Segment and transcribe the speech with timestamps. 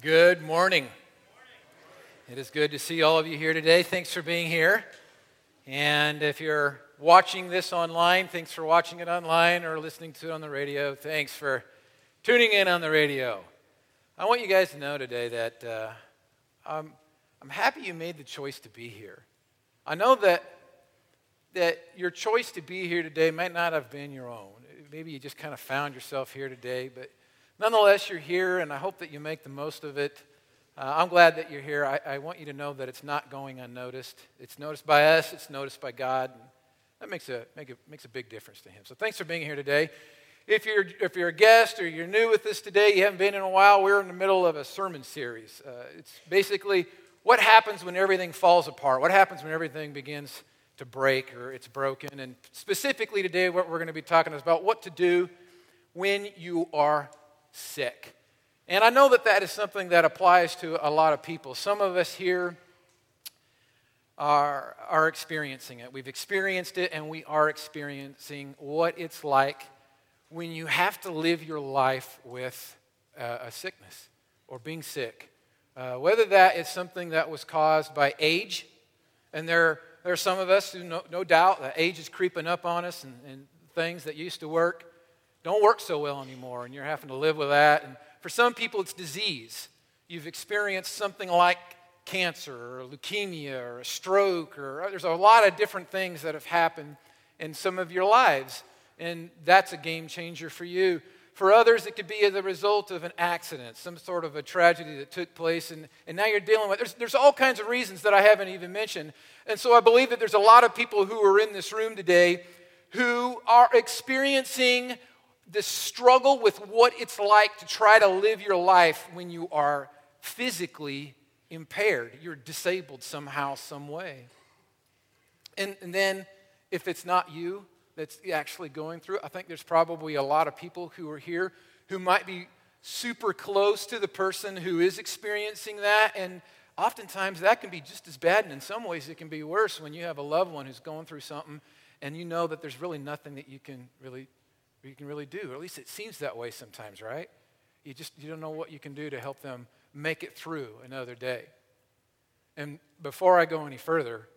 [0.00, 0.86] Good morning.
[2.30, 3.82] It is good to see all of you here today.
[3.82, 4.84] Thanks for being here.
[5.66, 10.30] And if you're watching this online, thanks for watching it online or listening to it
[10.30, 10.94] on the radio.
[10.94, 11.64] Thanks for
[12.22, 13.42] tuning in on the radio.
[14.16, 15.90] I want you guys to know today that uh,
[16.64, 16.92] I'm,
[17.42, 19.24] I'm happy you made the choice to be here.
[19.84, 20.44] I know that,
[21.54, 24.52] that your choice to be here today might not have been your own.
[24.92, 27.10] Maybe you just kind of found yourself here today, but
[27.60, 30.22] Nonetheless, you're here, and I hope that you make the most of it.
[30.76, 31.84] Uh, I'm glad that you're here.
[31.84, 34.16] I, I, want you to know that it's not going unnoticed.
[34.38, 36.30] It's noticed by us, it's noticed by God.
[37.00, 38.84] That makes a, make a, makes a big difference to Him.
[38.84, 39.90] So thanks for being here today.
[40.46, 43.34] If you're, if you're a guest or you're new with us today, you haven't been
[43.34, 45.60] in a while, we're in the middle of a sermon series.
[45.66, 46.86] Uh, it's basically
[47.24, 50.44] what happens when everything falls apart, what happens when everything begins
[50.76, 52.20] to break or it's broken.
[52.20, 55.28] And specifically today, what we're going to be talking about what to do
[55.92, 57.10] when you are
[57.58, 58.14] sick.
[58.68, 61.54] And I know that that is something that applies to a lot of people.
[61.54, 62.56] Some of us here
[64.18, 65.92] are, are experiencing it.
[65.92, 69.62] We've experienced it, and we are experiencing what it's like
[70.28, 72.76] when you have to live your life with
[73.18, 74.08] uh, a sickness
[74.48, 75.30] or being sick.
[75.76, 78.66] Uh, whether that is something that was caused by age,
[79.32, 82.46] and there, there are some of us who, no, no doubt, that age is creeping
[82.46, 84.87] up on us, and, and things that used to work
[85.48, 87.82] don't work so well anymore, and you're having to live with that.
[87.82, 89.68] And for some people, it's disease.
[90.06, 91.56] You've experienced something like
[92.04, 96.34] cancer or leukemia or a stroke, or uh, there's a lot of different things that
[96.34, 96.96] have happened
[97.38, 98.62] in some of your lives,
[98.98, 101.00] and that's a game changer for you.
[101.32, 104.42] For others, it could be as a result of an accident, some sort of a
[104.42, 106.78] tragedy that took place, and, and now you're dealing with.
[106.78, 109.14] There's, there's all kinds of reasons that I haven't even mentioned.
[109.46, 111.96] And so I believe that there's a lot of people who are in this room
[111.96, 112.42] today
[112.90, 114.96] who are experiencing
[115.50, 119.88] the struggle with what it's like to try to live your life when you are
[120.20, 121.14] physically
[121.50, 122.18] impaired.
[122.22, 124.26] You're disabled somehow, some way.
[125.56, 126.26] And, and then,
[126.70, 127.64] if it's not you
[127.96, 131.52] that's actually going through I think there's probably a lot of people who are here
[131.88, 132.46] who might be
[132.82, 136.12] super close to the person who is experiencing that.
[136.14, 136.42] And
[136.76, 139.80] oftentimes that can be just as bad, and in some ways it can be worse
[139.80, 141.60] when you have a loved one who's going through something
[142.00, 144.28] and you know that there's really nothing that you can really
[144.82, 145.50] you can really do.
[145.50, 147.28] Or at least it seems that way sometimes, right?
[147.84, 150.68] You just you don't know what you can do to help them make it through
[150.84, 151.44] another day.
[152.56, 154.28] And before I go any further,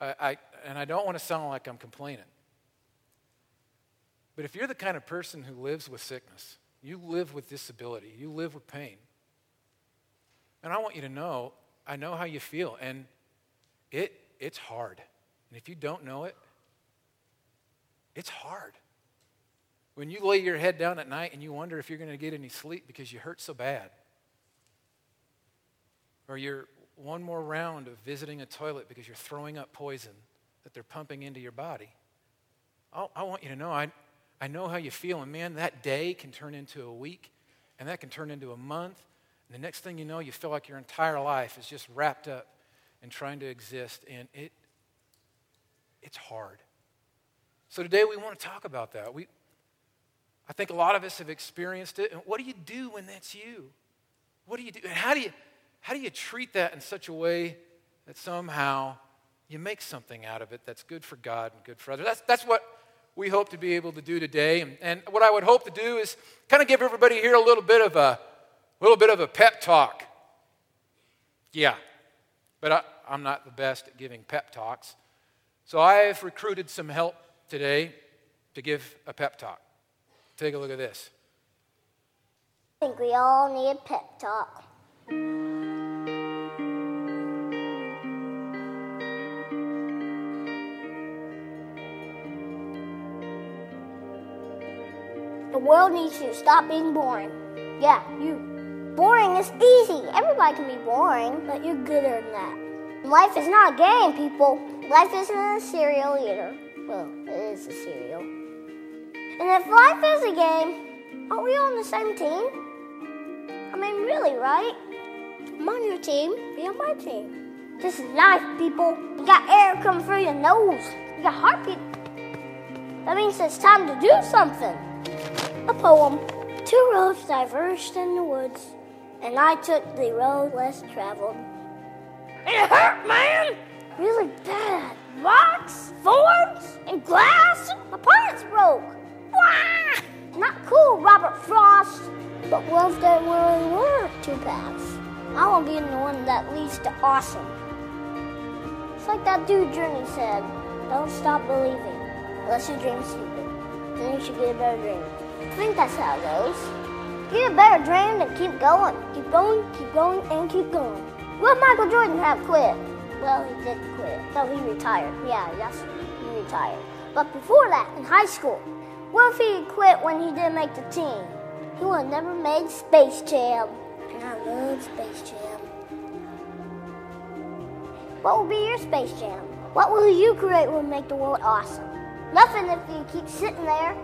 [0.00, 2.24] I, I and I don't want to sound like I'm complaining.
[4.36, 8.12] But if you're the kind of person who lives with sickness, you live with disability,
[8.18, 8.96] you live with pain,
[10.62, 11.52] and I want you to know,
[11.86, 13.04] I know how you feel, and
[13.92, 15.00] it, it's hard.
[15.50, 16.34] And if you don't know it,
[18.16, 18.72] it's hard.
[19.94, 22.16] When you lay your head down at night and you wonder if you're going to
[22.16, 23.90] get any sleep because you hurt so bad.
[26.28, 26.66] Or you're
[26.96, 30.12] one more round of visiting a toilet because you're throwing up poison
[30.64, 31.90] that they're pumping into your body.
[32.92, 33.90] I'll, i want you to know I,
[34.40, 35.22] I know how you feel.
[35.22, 37.30] And man, that day can turn into a week,
[37.78, 39.00] and that can turn into a month.
[39.48, 42.28] And the next thing you know, you feel like your entire life is just wrapped
[42.28, 42.46] up
[43.02, 44.04] in trying to exist.
[44.08, 44.52] And it,
[46.02, 46.58] it's hard.
[47.68, 49.12] So today we want to talk about that.
[49.12, 49.26] We,
[50.48, 52.12] I think a lot of us have experienced it.
[52.12, 53.70] And what do you do when that's you?
[54.46, 54.80] What do you do?
[54.84, 55.32] And how do you,
[55.80, 57.56] how do you treat that in such a way
[58.06, 58.96] that somehow
[59.48, 62.04] you make something out of it that's good for God and good for others?
[62.04, 62.62] That's, that's what
[63.16, 64.60] we hope to be able to do today.
[64.60, 66.16] And, and what I would hope to do is
[66.48, 68.18] kind of give everybody here a little bit of a,
[68.80, 70.04] little bit of a pep talk.
[71.52, 71.76] Yeah,
[72.60, 74.96] but I, I'm not the best at giving pep talks.
[75.64, 77.14] So I've recruited some help
[77.48, 77.94] today
[78.54, 79.60] to give a pep talk.
[80.36, 81.10] Take a look at this.
[82.82, 84.64] I think we all need a pep talk.
[95.52, 97.30] The world needs you to stop being boring.
[97.80, 98.94] Yeah, you.
[98.96, 100.02] Boring is easy.
[100.12, 103.08] Everybody can be boring, but you're gooder than that.
[103.08, 104.60] Life is not a game, people.
[104.90, 106.56] Life isn't a serial either.
[106.88, 108.03] Well, it is a cereal.
[109.44, 112.48] And if life is a game, are we all on the same team?
[113.74, 114.72] I mean, really, right?
[115.58, 117.76] I'm on your team, be on my team.
[117.78, 118.96] This is life, people.
[119.18, 120.82] You got air coming through your nose.
[121.18, 121.78] You got heartbeat.
[123.04, 124.74] That means it's time to do something.
[125.68, 126.20] A poem.
[126.64, 128.68] Two roads diverged in the woods,
[129.20, 131.36] and I took the road less traveled.
[132.46, 133.56] And it hurt, man!
[133.98, 134.96] Really bad.
[135.20, 137.72] Rocks, thorns, and glass.
[137.90, 139.03] My parts broke.
[139.34, 140.38] Wah!
[140.38, 142.02] Not cool, Robert Frost.
[142.50, 144.96] But what if there really were two paths?
[145.34, 147.46] I want to be in the one that leads to awesome.
[148.96, 150.42] It's like that dude Journey said,
[150.88, 151.98] don't stop believing
[152.44, 153.48] unless you dream stupid.
[153.96, 155.02] Then you should get a better dream.
[155.40, 156.56] I think that's how it goes.
[157.32, 158.94] Get a better dream and keep going.
[159.14, 161.02] Keep going, keep going, and keep going.
[161.40, 162.76] Will Michael Jordan have quit?
[163.20, 164.20] Well, he did quit.
[164.34, 165.14] No, he retired.
[165.26, 166.78] Yeah, that's he retired.
[167.14, 168.60] But before that, in high school,
[169.14, 171.22] what if he quit when he didn't make the team?
[171.78, 173.68] He would have never made Space Jam.
[174.10, 175.60] And I love Space Jam.
[178.22, 179.38] What will be your Space Jam?
[179.72, 181.88] What will you create will make the world awesome?
[182.32, 183.96] Nothing if you keep sitting there.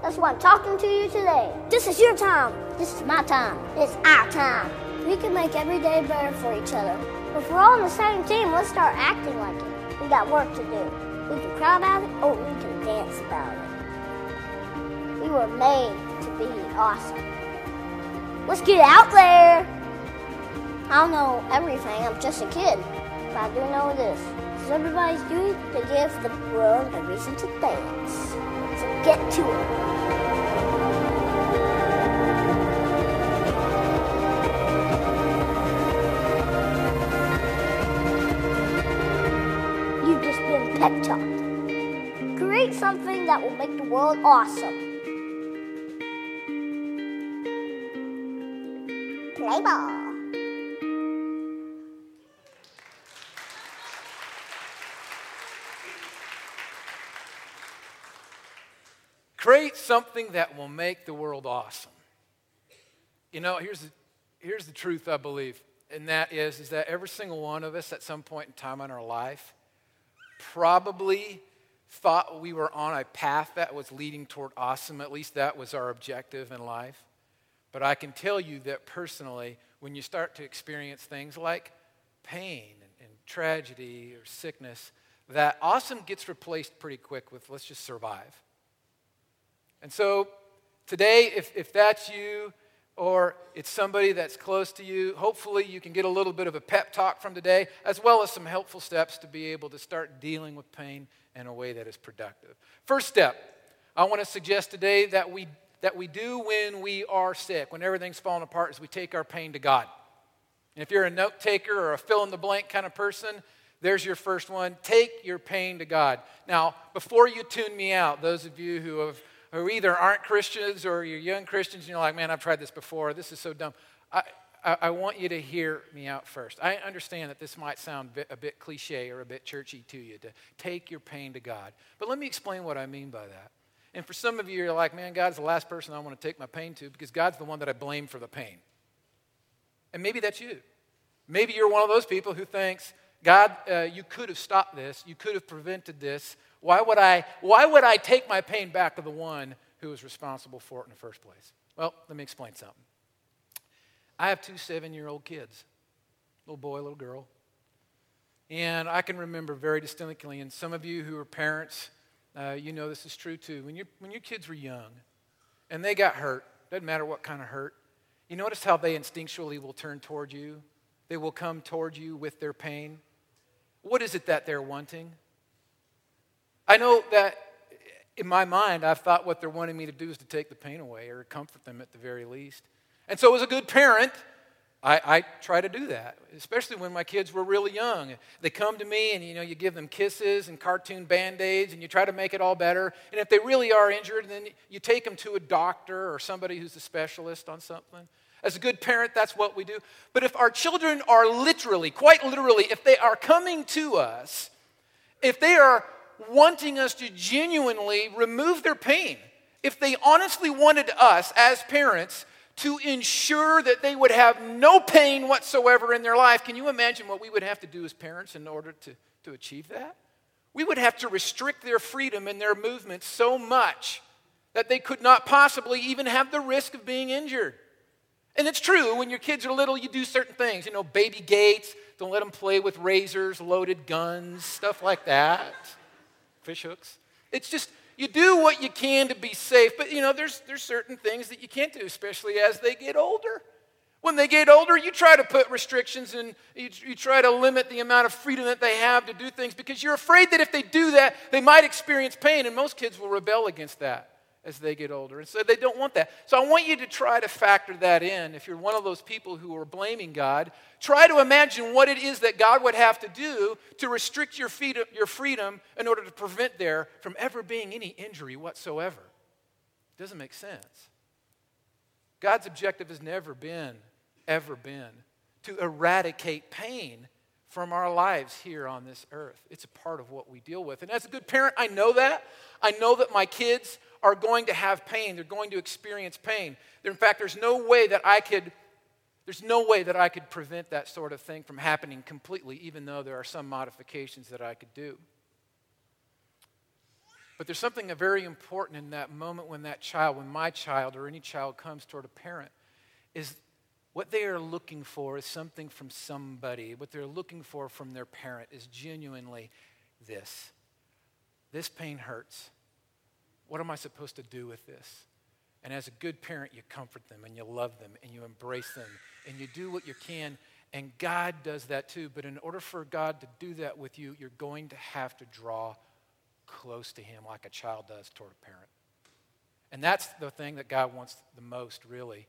[0.00, 1.52] That's why I'm talking to you today.
[1.68, 2.54] This is your time.
[2.78, 3.58] This is my time.
[3.76, 4.70] It's our time.
[5.08, 6.96] We can make every day better for each other.
[7.36, 10.00] If we're all on the same team, let's start acting like it.
[10.00, 11.34] We got work to do.
[11.34, 13.61] We can cry about it, or we can dance about it.
[15.22, 17.22] We were made to be awesome.
[18.48, 19.64] Let's get out there.
[20.90, 22.02] I don't know everything.
[22.02, 22.76] I'm just a kid.
[23.28, 24.18] But I do know this.
[24.64, 28.12] Is everybody's duty to give the world a reason to dance.
[28.80, 29.92] So get to it.
[40.04, 42.38] You've just been pep talked.
[42.38, 44.91] Create something that will make the world awesome.
[49.64, 50.02] Ball.
[59.36, 61.90] Create something that will make the world awesome.
[63.32, 63.90] You know, here's the,
[64.38, 65.60] here's the truth I believe,
[65.90, 68.80] and that is, is that every single one of us at some point in time
[68.80, 69.52] in our life
[70.38, 71.40] probably
[71.90, 75.00] thought we were on a path that was leading toward awesome.
[75.00, 77.02] At least that was our objective in life.
[77.72, 81.72] But I can tell you that personally, when you start to experience things like
[82.22, 84.92] pain and, and tragedy or sickness,
[85.30, 88.40] that awesome gets replaced pretty quick with let's just survive.
[89.80, 90.28] And so
[90.86, 92.52] today, if, if that's you
[92.96, 96.54] or it's somebody that's close to you, hopefully you can get a little bit of
[96.54, 99.78] a pep talk from today, as well as some helpful steps to be able to
[99.78, 102.54] start dealing with pain in a way that is productive.
[102.84, 103.34] First step,
[103.96, 105.48] I want to suggest today that we,
[105.82, 109.24] that we do when we are sick, when everything's falling apart, is we take our
[109.24, 109.86] pain to God.
[110.74, 113.42] And if you're a note taker or a fill in the blank kind of person,
[113.82, 114.76] there's your first one.
[114.82, 116.20] Take your pain to God.
[116.48, 119.20] Now, before you tune me out, those of you who have
[119.52, 122.70] who either aren't Christians or you're young Christians and you're like, man, I've tried this
[122.70, 123.12] before.
[123.12, 123.74] This is so dumb.
[124.10, 124.22] I,
[124.64, 126.58] I, I want you to hear me out first.
[126.62, 129.98] I understand that this might sound bit, a bit cliche or a bit churchy to
[129.98, 131.72] you to take your pain to God.
[131.98, 133.50] But let me explain what I mean by that.
[133.94, 136.26] And for some of you, you're like, man, God's the last person I want to
[136.26, 138.58] take my pain to because God's the one that I blame for the pain.
[139.92, 140.58] And maybe that's you.
[141.28, 145.04] Maybe you're one of those people who thinks, God, uh, you could have stopped this.
[145.06, 146.36] You could have prevented this.
[146.60, 150.02] Why would, I, why would I take my pain back to the one who was
[150.02, 151.52] responsible for it in the first place?
[151.76, 152.76] Well, let me explain something.
[154.18, 155.64] I have two seven year old kids,
[156.46, 157.26] little boy, little girl.
[158.50, 161.90] And I can remember very distinctly, and some of you who are parents,
[162.36, 163.64] uh, you know this is true too.
[163.64, 164.90] When, when your kids were young
[165.70, 167.74] and they got hurt, doesn't matter what kind of hurt,
[168.28, 170.62] you notice how they instinctually will turn toward you?
[171.08, 172.98] They will come toward you with their pain.
[173.82, 175.12] What is it that they're wanting?
[176.66, 177.36] I know that
[178.16, 180.54] in my mind, I've thought what they're wanting me to do is to take the
[180.54, 182.62] pain away or comfort them at the very least.
[183.08, 184.12] And so, as a good parent,
[184.84, 188.14] I, I, try to do that, especially when my kids were really young.
[188.40, 191.80] They come to me and you know you give them kisses and cartoon band-aids and
[191.80, 192.92] you try to make it all better.
[193.12, 196.58] And if they really are injured, then you take them to a doctor or somebody
[196.58, 198.08] who's a specialist on something.
[198.42, 199.78] As a good parent, that's what we do.
[200.12, 204.50] But if our children are literally, quite literally, if they are coming to us,
[205.22, 205.84] if they are
[206.28, 209.16] wanting us to genuinely remove their pain,
[209.62, 215.28] if they honestly wanted us as parents to ensure that they would have no pain
[215.28, 218.36] whatsoever in their life, can you imagine what we would have to do as parents
[218.36, 218.94] in order to,
[219.24, 219.96] to achieve that?
[220.54, 224.02] We would have to restrict their freedom and their movement so much
[224.52, 227.54] that they could not possibly even have the risk of being injured.
[228.36, 230.66] And it's true, when your kids are little, you do certain things.
[230.66, 235.54] You know, baby gates, don't let them play with razors, loaded guns, stuff like that,
[236.42, 236.98] fish hooks.
[237.30, 240.62] It's just, you do what you can to be safe, but you know, there's, there's
[240.62, 243.42] certain things that you can't do, especially as they get older.
[244.00, 247.70] When they get older, you try to put restrictions and you, you try to limit
[247.70, 250.50] the amount of freedom that they have to do things because you're afraid that if
[250.50, 254.11] they do that, they might experience pain, and most kids will rebel against that.
[254.44, 255.20] As they get older.
[255.20, 256.10] And so they don't want that.
[256.26, 258.34] So I want you to try to factor that in.
[258.34, 261.98] If you're one of those people who are blaming God, try to imagine what it
[261.98, 264.50] is that God would have to do to restrict your,
[264.94, 269.00] your freedom in order to prevent there from ever being any injury whatsoever.
[269.96, 270.88] It doesn't make sense.
[272.18, 273.76] God's objective has never been,
[274.26, 274.90] ever been,
[275.44, 277.08] to eradicate pain
[277.48, 279.40] from our lives here on this earth.
[279.50, 280.82] It's a part of what we deal with.
[280.82, 282.24] And as a good parent, I know that.
[282.62, 285.14] I know that my kids are going to have pain.
[285.14, 286.56] They're going to experience pain.
[286.84, 288.52] In fact, there's no way that I could
[289.24, 292.84] there's no way that I could prevent that sort of thing from happening completely, even
[292.84, 294.98] though there are some modifications that I could do.
[297.38, 301.06] But there's something very important in that moment when that child, when my child or
[301.06, 302.50] any child comes toward a parent,
[303.14, 303.36] is
[303.92, 306.74] what they are looking for is something from somebody.
[306.74, 309.50] What they're looking for from their parent is genuinely
[310.06, 310.50] this
[311.52, 312.50] this pain hurts.
[313.52, 315.04] What am I supposed to do with this?
[315.62, 318.72] And as a good parent, you comfort them and you love them and you embrace
[318.72, 318.88] them
[319.28, 320.38] and you do what you can.
[320.72, 322.10] And God does that too.
[322.14, 325.26] But in order for God to do that with you, you're going to have to
[325.26, 325.74] draw
[326.46, 328.68] close to Him like a child does toward a parent.
[329.70, 332.26] And that's the thing that God wants the most, really,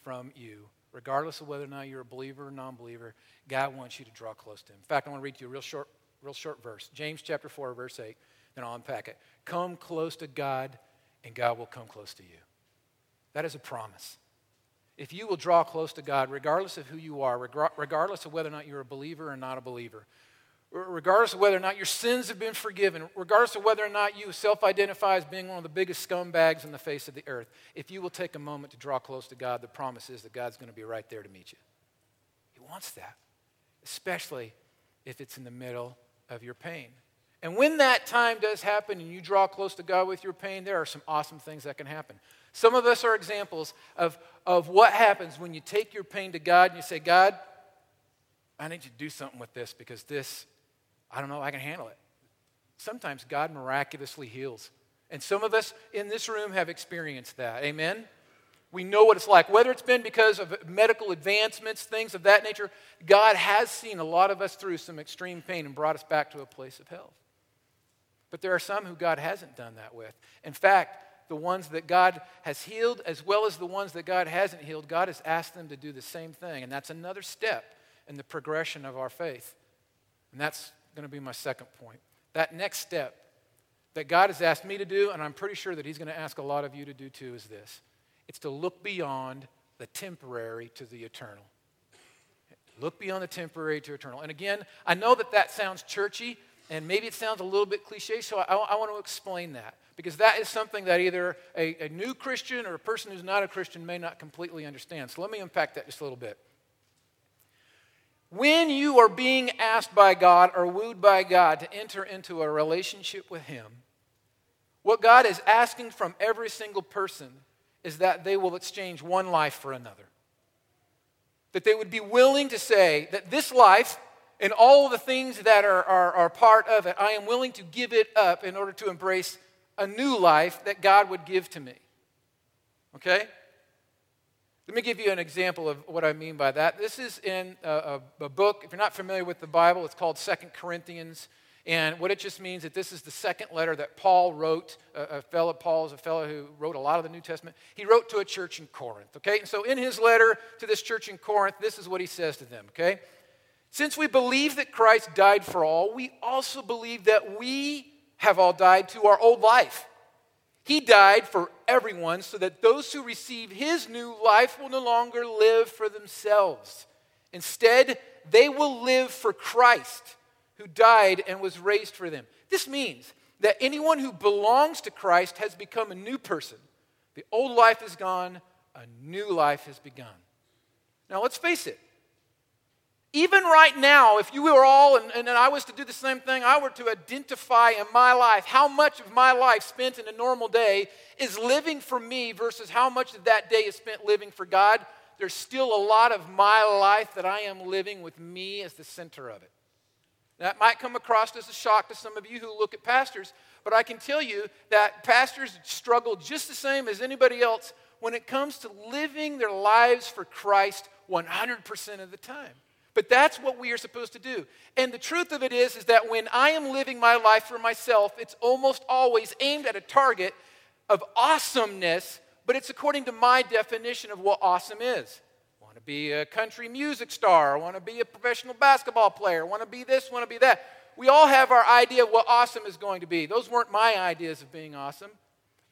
[0.00, 0.70] from you.
[0.92, 3.14] Regardless of whether or not you're a believer or non believer,
[3.46, 4.78] God wants you to draw close to Him.
[4.80, 5.88] In fact, I want to read to you a real short,
[6.22, 8.16] real short verse James chapter 4, verse 8.
[8.54, 9.18] Then I'll unpack it.
[9.44, 10.78] Come close to God,
[11.24, 12.38] and God will come close to you.
[13.32, 14.18] That is a promise.
[14.98, 18.48] If you will draw close to God, regardless of who you are, regardless of whether
[18.48, 20.06] or not you're a believer or not a believer,
[20.70, 24.18] regardless of whether or not your sins have been forgiven, regardless of whether or not
[24.18, 27.24] you self identify as being one of the biggest scumbags on the face of the
[27.26, 30.22] earth, if you will take a moment to draw close to God, the promise is
[30.22, 31.58] that God's going to be right there to meet you.
[32.52, 33.16] He wants that,
[33.84, 34.52] especially
[35.04, 35.96] if it's in the middle
[36.28, 36.88] of your pain.
[37.42, 40.62] And when that time does happen and you draw close to God with your pain,
[40.62, 42.16] there are some awesome things that can happen.
[42.52, 46.38] Some of us are examples of, of what happens when you take your pain to
[46.38, 47.34] God and you say, God,
[48.60, 50.46] I need you to do something with this because this,
[51.10, 51.96] I don't know, I can handle it.
[52.76, 54.70] Sometimes God miraculously heals.
[55.10, 57.64] And some of us in this room have experienced that.
[57.64, 58.04] Amen?
[58.70, 59.50] We know what it's like.
[59.50, 62.70] Whether it's been because of medical advancements, things of that nature,
[63.04, 66.30] God has seen a lot of us through some extreme pain and brought us back
[66.30, 67.12] to a place of health.
[68.32, 70.18] But there are some who God hasn't done that with.
[70.42, 74.26] In fact, the ones that God has healed, as well as the ones that God
[74.26, 76.64] hasn't healed, God has asked them to do the same thing.
[76.64, 77.74] And that's another step
[78.08, 79.54] in the progression of our faith.
[80.32, 82.00] And that's going to be my second point.
[82.32, 83.16] That next step
[83.94, 86.18] that God has asked me to do, and I'm pretty sure that He's going to
[86.18, 87.82] ask a lot of you to do too, is this
[88.28, 89.46] it's to look beyond
[89.76, 91.44] the temporary to the eternal.
[92.80, 94.20] Look beyond the temporary to eternal.
[94.20, 96.38] And again, I know that that sounds churchy,
[96.72, 99.74] and maybe it sounds a little bit cliche, so I, I want to explain that
[99.94, 103.42] because that is something that either a, a new Christian or a person who's not
[103.42, 105.10] a Christian may not completely understand.
[105.10, 106.38] So let me unpack that just a little bit.
[108.30, 112.50] When you are being asked by God or wooed by God to enter into a
[112.50, 113.66] relationship with Him,
[114.80, 117.28] what God is asking from every single person
[117.84, 120.04] is that they will exchange one life for another.
[121.52, 123.98] That they would be willing to say that this life
[124.40, 127.62] and all the things that are, are, are part of it, I am willing to
[127.62, 129.38] give it up in order to embrace
[129.78, 131.74] a new life that God would give to me.
[132.96, 133.26] Okay?
[134.68, 136.78] Let me give you an example of what I mean by that.
[136.78, 138.62] This is in a, a, a book.
[138.64, 141.28] If you're not familiar with the Bible, it's called Second Corinthians.
[141.64, 144.76] And what it just means that this is the second letter that Paul wrote.
[144.94, 147.56] A, a fellow, Paul is a fellow who wrote a lot of the New Testament.
[147.74, 149.16] He wrote to a church in Corinth.
[149.16, 152.06] Okay, and so in his letter to this church in Corinth, this is what he
[152.06, 152.66] says to them.
[152.70, 152.98] Okay,
[153.72, 158.52] since we believe that Christ died for all, we also believe that we have all
[158.52, 159.86] died to our old life.
[160.62, 165.24] He died for everyone so that those who receive his new life will no longer
[165.24, 166.86] live for themselves.
[167.32, 167.98] Instead,
[168.30, 170.16] they will live for Christ,
[170.58, 172.26] who died and was raised for them.
[172.50, 176.58] This means that anyone who belongs to Christ has become a new person.
[177.14, 178.42] The old life is gone,
[178.74, 180.06] a new life has begun.
[181.08, 181.80] Now, let's face it,
[183.14, 186.20] even right now, if you were all, and, and I was to do the same
[186.20, 190.08] thing, I were to identify in my life how much of my life spent in
[190.08, 190.88] a normal day
[191.18, 194.80] is living for me versus how much of that day is spent living for God,
[195.18, 198.84] there's still a lot of my life that I am living with me as the
[198.84, 199.50] center of it.
[200.38, 203.34] That might come across as a shock to some of you who look at pastors,
[203.62, 208.14] but I can tell you that pastors struggle just the same as anybody else when
[208.14, 212.54] it comes to living their lives for Christ 100% of the time.
[212.94, 214.46] But that's what we are supposed to do.
[214.76, 217.58] And the truth of it is is that when I am living my life for
[217.58, 220.34] myself, it's almost always aimed at a target
[220.88, 225.22] of awesomeness, but it's according to my definition of what awesome is.
[225.60, 229.10] I want to be a country music star, I want to be a professional basketball
[229.10, 230.62] player, I want to be this, I want to be that.
[230.96, 233.24] We all have our idea of what awesome is going to be.
[233.24, 235.10] Those weren't my ideas of being awesome,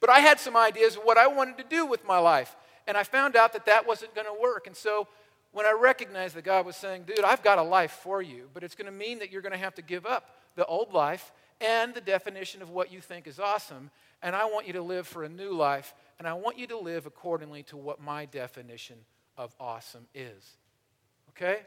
[0.01, 2.57] but I had some ideas of what I wanted to do with my life.
[2.87, 4.67] And I found out that that wasn't going to work.
[4.67, 5.07] And so
[5.53, 8.63] when I recognized that God was saying, dude, I've got a life for you, but
[8.63, 11.33] it's going to mean that you're going to have to give up the old life
[11.61, 13.91] and the definition of what you think is awesome.
[14.23, 16.79] And I want you to live for a new life, and I want you to
[16.79, 18.97] live accordingly to what my definition
[19.37, 20.57] of awesome is.
[21.31, 21.61] Okay?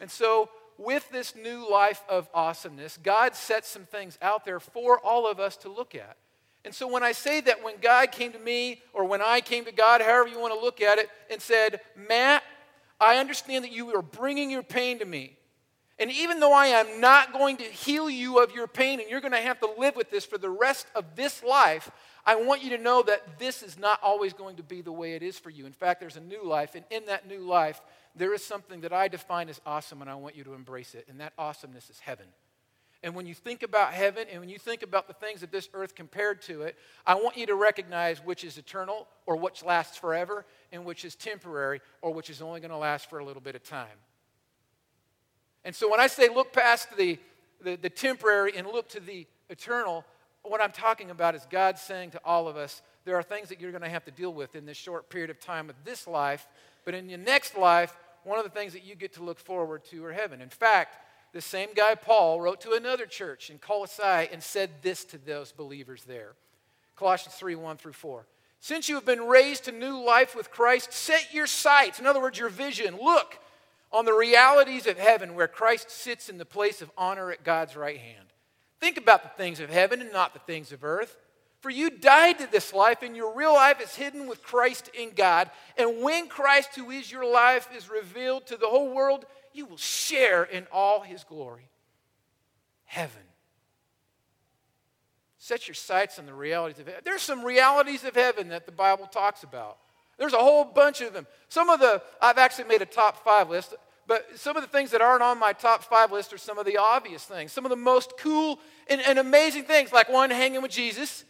[0.00, 4.98] And so, with this new life of awesomeness, God sets some things out there for
[5.00, 6.16] all of us to look at.
[6.64, 9.64] And so, when I say that when God came to me, or when I came
[9.64, 12.42] to God, however you want to look at it, and said, Matt,
[13.00, 15.36] I understand that you are bringing your pain to me.
[16.00, 19.20] And even though I am not going to heal you of your pain and you're
[19.20, 21.90] going to have to live with this for the rest of this life,
[22.24, 25.14] I want you to know that this is not always going to be the way
[25.14, 25.66] it is for you.
[25.66, 27.80] In fact, there's a new life, and in that new life,
[28.14, 31.06] there is something that I define as awesome, and I want you to embrace it.
[31.08, 32.26] And that awesomeness is heaven.
[33.02, 35.68] And when you think about heaven and when you think about the things of this
[35.72, 36.76] earth compared to it,
[37.06, 41.14] I want you to recognize which is eternal or which lasts forever and which is
[41.14, 43.86] temporary or which is only going to last for a little bit of time.
[45.64, 47.18] And so when I say look past the,
[47.62, 50.04] the, the, temporary and look to the eternal,
[50.42, 53.60] what I'm talking about is God saying to all of us, there are things that
[53.60, 56.06] you're going to have to deal with in this short period of time of this
[56.06, 56.48] life,
[56.84, 59.84] but in your next life, one of the things that you get to look forward
[59.86, 60.40] to are heaven.
[60.40, 60.96] In fact,
[61.38, 65.52] the same guy, Paul, wrote to another church in Colossae and said this to those
[65.52, 66.32] believers there
[66.96, 68.26] Colossians 3 1 through 4.
[68.58, 72.20] Since you have been raised to new life with Christ, set your sights, in other
[72.20, 73.38] words, your vision, look
[73.92, 77.76] on the realities of heaven where Christ sits in the place of honor at God's
[77.76, 78.26] right hand.
[78.80, 81.16] Think about the things of heaven and not the things of earth.
[81.60, 85.10] For you died to this life, and your real life is hidden with Christ in
[85.14, 85.50] God.
[85.76, 89.76] And when Christ, who is your life, is revealed to the whole world, you will
[89.76, 91.68] share in all his glory.
[92.84, 93.22] Heaven.
[95.38, 97.02] Set your sights on the realities of heaven.
[97.04, 99.78] There's some realities of heaven that the Bible talks about.
[100.18, 101.26] There's a whole bunch of them.
[101.48, 103.74] Some of the, I've actually made a top five list,
[104.06, 106.66] but some of the things that aren't on my top five list are some of
[106.66, 107.52] the obvious things.
[107.52, 108.58] Some of the most cool
[108.88, 111.24] and, and amazing things, like one, hanging with Jesus.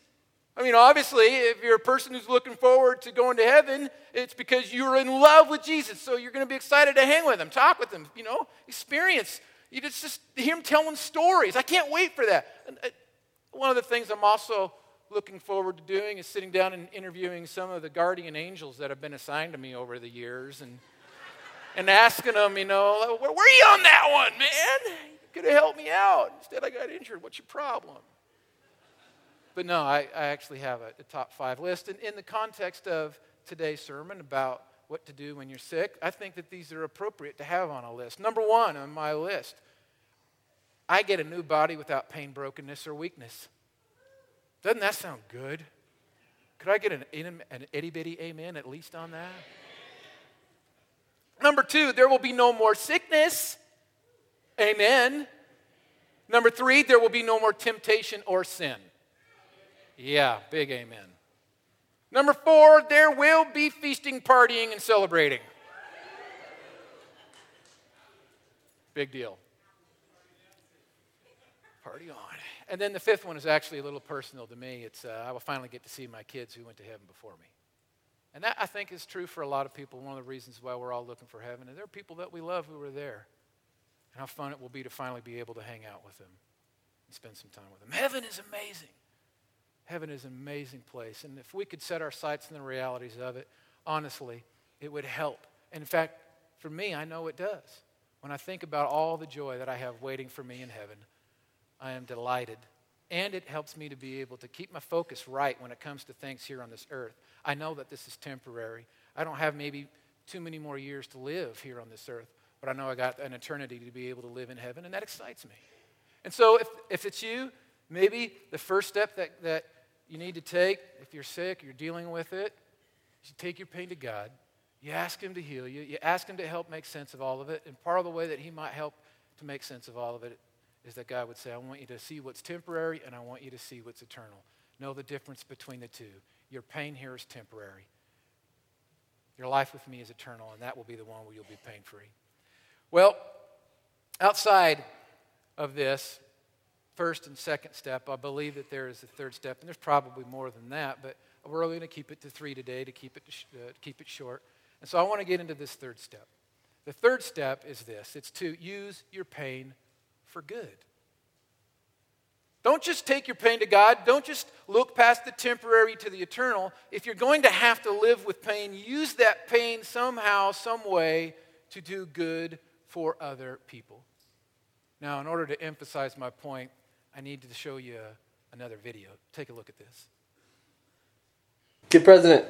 [0.59, 4.35] I mean, obviously, if you're a person who's looking forward to going to heaven, it's
[4.35, 6.01] because you're in love with Jesus.
[6.01, 8.49] So you're going to be excited to hang with him, talk with him, you know,
[8.67, 9.41] experience.
[9.71, 11.55] You just, just hear him telling stories.
[11.55, 12.49] I can't wait for that.
[12.83, 12.89] Uh,
[13.53, 14.73] one of the things I'm also
[15.11, 18.91] looking forward to doing is sitting down and interviewing some of the guardian angels that
[18.91, 20.81] have been assigned to me over the years and,
[21.77, 24.97] and asking them, you know, where were you on that one, man?
[25.23, 26.33] You could have helped me out.
[26.39, 27.23] Instead, I got injured.
[27.23, 27.99] What's your problem?
[29.59, 31.89] But no, I, I actually have a, a top five list.
[31.89, 36.13] And in the context of today's sermon about what to do when you're sick, I
[36.13, 38.21] think that these are appropriate to have on a list.
[38.21, 39.57] Number one on my list
[40.89, 43.49] I get a new body without pain, brokenness, or weakness.
[44.63, 45.65] Doesn't that sound good?
[46.61, 49.33] Could I get an, an itty bitty amen at least on that?
[51.43, 53.57] Number two, there will be no more sickness.
[54.61, 55.27] Amen.
[56.29, 58.77] Number three, there will be no more temptation or sin.
[59.99, 61.05] Yeah, big amen.
[62.13, 65.41] Number four, there will be feasting, partying, and celebrating.
[68.95, 69.37] Big deal.
[71.83, 72.17] Party on.
[72.69, 74.83] And then the fifth one is actually a little personal to me.
[74.85, 77.33] It's uh, I will finally get to see my kids who went to heaven before
[77.33, 77.49] me.
[78.35, 80.01] And that I think is true for a lot of people.
[80.01, 81.69] One of the reasons why we're all looking for heaven.
[81.69, 83.27] And there are people that we love who are there.
[84.13, 86.29] And how fun it will be to finally be able to hang out with them
[87.07, 87.91] and spend some time with them.
[87.91, 88.91] Heaven is amazing.
[89.89, 91.25] Heaven is an amazing place.
[91.25, 93.49] And if we could set our sights on the realities of it,
[93.87, 94.45] honestly,
[94.83, 95.47] it would help.
[95.73, 96.21] And in fact,
[96.59, 97.81] for me, I know it does.
[98.21, 100.99] When I think about all the joy that I have waiting for me in heaven,
[101.81, 102.59] I am delighted.
[103.11, 106.05] And it helps me to be able to keep my focus right when it comes
[106.05, 107.15] to things here on this earth.
[107.43, 108.87] I know that this is temporary.
[109.17, 109.87] I don't have maybe
[110.27, 112.29] too many more years to live here on this earth,
[112.61, 114.93] but I know I got an eternity to be able to live in heaven, and
[114.93, 115.55] that excites me.
[116.27, 117.51] And so if, if it's you,
[117.89, 119.65] maybe the first step that, that
[120.09, 122.53] you need to take, if you're sick, you're dealing with it,
[123.25, 124.31] you take your pain to God.
[124.81, 125.83] You ask Him to heal you.
[125.83, 127.63] You ask Him to help make sense of all of it.
[127.67, 128.95] And part of the way that He might help
[129.39, 130.39] to make sense of all of it
[130.85, 133.43] is that God would say, I want you to see what's temporary and I want
[133.43, 134.43] you to see what's eternal.
[134.81, 136.05] Know the difference between the two.
[136.51, 137.87] Your pain here is temporary.
[139.37, 141.59] Your life with me is eternal, and that will be the one where you'll be
[141.65, 142.09] pain free.
[142.91, 143.17] Well,
[144.21, 144.83] outside
[145.57, 146.19] of this,
[146.99, 150.25] first and second step, I believe that there is a third step, and there's probably
[150.29, 153.17] more than that, but we're only going to keep it to three today to keep
[153.17, 153.23] it,
[153.55, 154.43] uh, keep it short.
[154.81, 156.27] And so I want to get into this third step.
[156.87, 159.75] The third step is this it's to use your pain
[160.27, 160.77] for good.
[162.65, 163.99] Don't just take your pain to God.
[164.05, 166.73] Don't just look past the temporary to the eternal.
[166.91, 171.37] If you're going to have to live with pain, use that pain somehow, some way
[171.71, 172.59] to do good
[172.89, 174.03] for other people.
[175.01, 176.73] Now, in order to emphasize my point,
[177.19, 177.99] I need to show you
[178.53, 179.09] another video.
[179.33, 180.07] Take a look at this.
[181.91, 182.45] Kid president.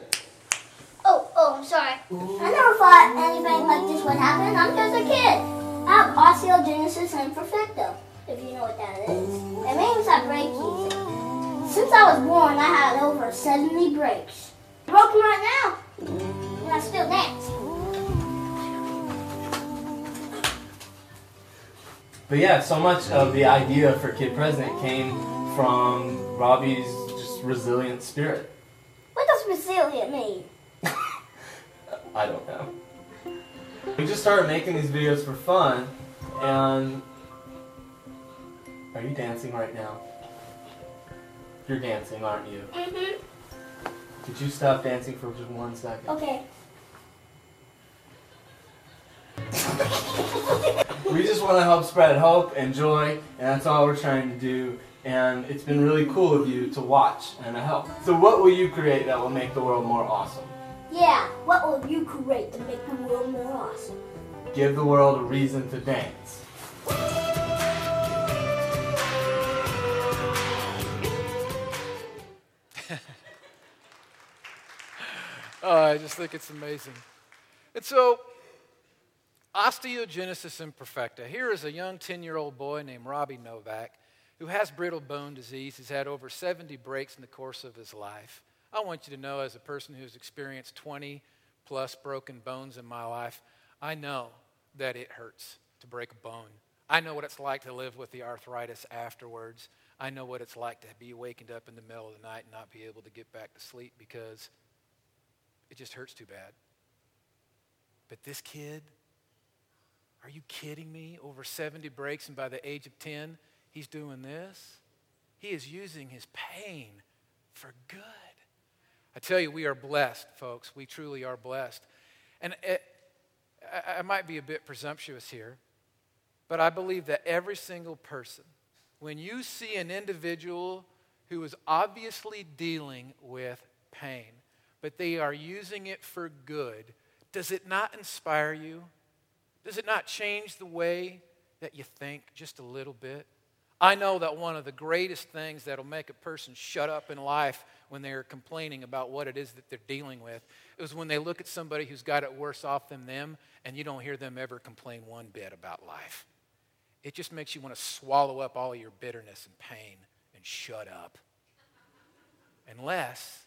[1.07, 1.95] Oh, oh, I'm sorry.
[2.13, 4.55] I never thought anything like this would happen.
[4.55, 5.41] I'm just a kid.
[5.89, 7.95] I have osteogenesis imperfecta,
[8.29, 9.33] if you know what that is.
[9.33, 11.73] It means I break easy.
[11.73, 14.53] Since I was born, I had over 70 breaks.
[14.85, 17.48] Broken right now, and I still dance.
[22.29, 25.13] But yeah, so much of the idea for Kid President came
[25.57, 28.51] from Robby's just resilient spirit.
[29.15, 30.45] What does resilient mean?
[32.15, 32.69] I don't know.
[33.97, 35.89] We just started making these videos for fun,
[36.43, 37.01] and
[38.95, 39.99] are you dancing right now?
[41.67, 42.63] You're dancing, aren't you?
[42.75, 43.89] Mm-hmm.
[44.25, 46.11] Could you stop dancing for just one second?
[46.11, 46.43] Okay.
[51.13, 54.39] We just want to help spread hope and joy, and that's all we're trying to
[54.39, 54.79] do.
[55.05, 57.89] And it's been really cool of you to watch and to help.
[58.05, 60.45] So, what will you create that will make the world more awesome?
[60.93, 63.97] Yeah, what will you create to make the world more awesome?
[64.55, 66.45] Give the world a reason to dance.
[75.61, 76.93] Oh, I just think it's amazing.
[77.75, 78.21] And so,
[79.59, 81.27] osteogenesis imperfecta.
[81.27, 83.95] Here is a young 10 year old boy named Robby Novak
[84.39, 85.77] who has brittle bone disease.
[85.77, 88.41] He's had over 70 breaks in the course of his life.
[88.73, 91.23] I want you to know, as a person who's experienced 20
[91.67, 93.43] plus broken bones in my life,
[93.83, 94.29] I know
[94.77, 96.51] that it hurts to break a bone.
[96.89, 99.71] I know what it's like to live with the arthritis afterwards.
[99.99, 102.45] I know what it's like to be wakened up in the middle of the night
[102.45, 104.51] and not be able to get back to sleep because
[105.69, 106.53] it just hurts too bad.
[108.09, 108.83] But this kid,
[110.23, 111.19] are you kidding me?
[111.23, 113.39] Over 70 breaks, and by the age of 10,
[113.71, 114.79] he's doing this?
[115.39, 117.03] He is using his pain
[117.53, 118.01] for good.
[119.15, 120.75] I tell you, we are blessed, folks.
[120.75, 121.83] We truly are blessed.
[122.41, 122.83] And it,
[123.73, 125.57] I, I might be a bit presumptuous here,
[126.49, 128.45] but I believe that every single person,
[128.99, 130.85] when you see an individual
[131.29, 134.33] who is obviously dealing with pain,
[134.81, 136.95] but they are using it for good,
[137.33, 138.85] does it not inspire you?
[139.69, 141.21] Does it not change the way
[141.61, 143.27] that you think just a little bit?
[143.79, 147.19] I know that one of the greatest things that'll make a person shut up in
[147.19, 150.41] life when they're complaining about what it is that they're dealing with
[150.79, 153.85] is when they look at somebody who's got it worse off than them and you
[153.85, 156.25] don't hear them ever complain one bit about life.
[157.05, 159.99] It just makes you want to swallow up all your bitterness and pain
[160.35, 161.19] and shut up.
[162.71, 163.45] Unless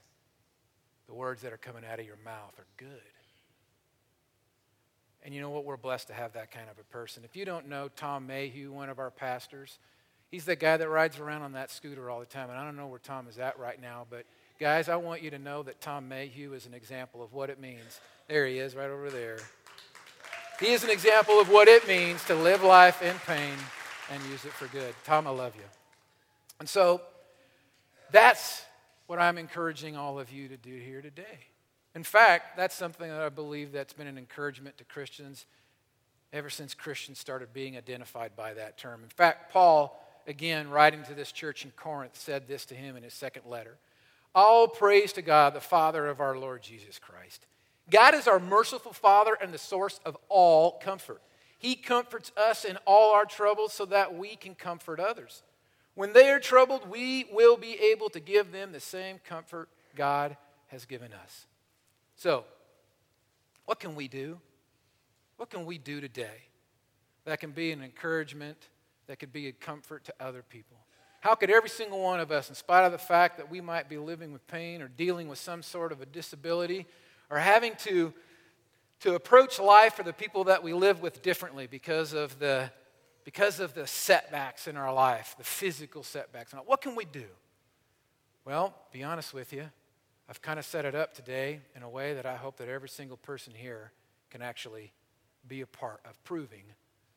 [1.08, 3.02] the words that are coming out of your mouth are good.
[5.24, 5.66] And you know what?
[5.66, 7.24] We're blessed to have that kind of a person.
[7.24, 9.78] If you don't know Tom Mayhew, one of our pastors,
[10.32, 12.50] he's the guy that rides around on that scooter all the time.
[12.50, 14.26] And I don't know where Tom is at right now, but
[14.60, 17.60] guys, I want you to know that Tom Mayhew is an example of what it
[17.60, 18.00] means.
[18.28, 19.38] There he is, right over there.
[20.60, 23.54] He is an example of what it means to live life in pain
[24.12, 24.94] and use it for good.
[25.04, 25.64] Tom, I love you.
[26.60, 27.02] And so
[28.12, 28.64] that's
[29.08, 31.51] what I'm encouraging all of you to do here today.
[31.94, 35.46] In fact, that's something that I believe that's been an encouragement to Christians
[36.34, 39.04] ever since Christians started being identified by that term.
[39.04, 43.04] In fact, Paul, again, writing to this church in Corinth, said this to him in
[43.04, 43.78] his second letter
[44.34, 47.46] All praise to God, the Father of our Lord Jesus Christ.
[47.90, 51.22] God is our merciful Father and the source of all comfort.
[51.58, 55.44] He comforts us in all our troubles so that we can comfort others.
[55.94, 60.38] When they are troubled, we will be able to give them the same comfort God
[60.68, 61.46] has given us.
[62.22, 62.44] So,
[63.66, 64.38] what can we do?
[65.38, 66.50] What can we do today
[67.26, 68.60] that can be an encouragement,
[69.08, 70.78] that could be a comfort to other people?
[71.22, 73.90] How could every single one of us, in spite of the fact that we might
[73.90, 76.86] be living with pain or dealing with some sort of a disability
[77.32, 78.14] or having to,
[79.00, 82.70] to approach life for the people that we live with differently because of the
[83.24, 86.54] because of the setbacks in our life, the physical setbacks.
[86.68, 87.26] What can we do?
[88.46, 89.72] Well, be honest with you,
[90.32, 92.88] I've kind of set it up today in a way that I hope that every
[92.88, 93.92] single person here
[94.30, 94.94] can actually
[95.46, 96.64] be a part of proving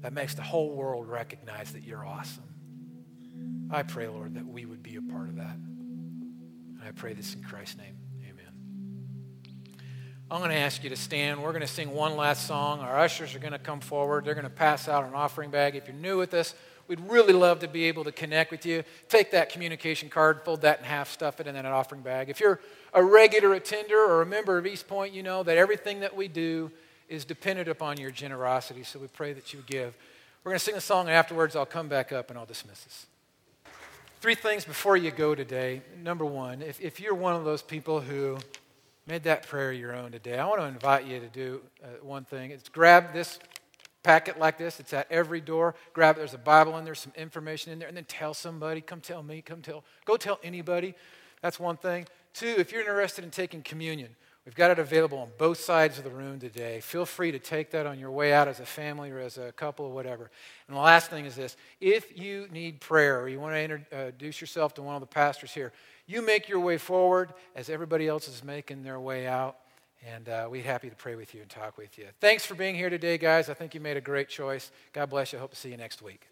[0.00, 2.44] that makes the whole world recognize that you're awesome.
[3.70, 5.56] I pray, Lord, that we would be a part of that.
[5.56, 7.96] And I pray this in Christ's name.
[8.22, 8.52] Amen.
[10.30, 11.42] I'm going to ask you to stand.
[11.42, 12.80] We're going to sing one last song.
[12.80, 14.24] Our ushers are going to come forward.
[14.24, 15.74] They're going to pass out an offering bag.
[15.74, 16.54] If you're new with us,
[16.88, 18.82] we'd really love to be able to connect with you.
[19.08, 22.28] Take that communication card, fold that in half, stuff it in that offering bag.
[22.28, 22.60] If you're
[22.92, 26.28] a regular attender or a member of East Point, you know that everything that we
[26.28, 26.70] do
[27.08, 28.82] is dependent upon your generosity.
[28.82, 29.94] So we pray that you give.
[30.42, 32.84] We're going to sing a song, and afterwards, I'll come back up and I'll dismiss
[32.86, 33.06] us.
[34.20, 35.82] Three things before you go today.
[36.02, 38.38] Number one, if, if you're one of those people who
[39.06, 42.24] made that prayer your own today, I want to invite you to do uh, one
[42.24, 42.50] thing.
[42.50, 43.38] It's grab this
[44.04, 44.78] packet like this.
[44.78, 45.74] It's at every door.
[45.92, 46.18] Grab it.
[46.18, 48.80] There's a Bible in there, some information in there, and then tell somebody.
[48.80, 49.42] Come tell me.
[49.42, 49.82] Come tell.
[50.04, 50.94] Go tell anybody.
[51.42, 52.06] That's one thing.
[52.32, 54.14] Two, if you're interested in taking communion,
[54.44, 56.80] we've got it available on both sides of the room today.
[56.80, 59.52] Feel free to take that on your way out as a family or as a
[59.52, 60.30] couple or whatever.
[60.68, 64.40] And the last thing is this: if you need prayer or you want to introduce
[64.40, 65.72] yourself to one of the pastors here
[66.06, 69.56] you make your way forward as everybody else is making their way out.
[70.12, 72.06] And uh, we're happy to pray with you and talk with you.
[72.20, 73.48] Thanks for being here today, guys.
[73.48, 74.70] I think you made a great choice.
[74.92, 75.38] God bless you.
[75.38, 76.28] I hope to see you next week.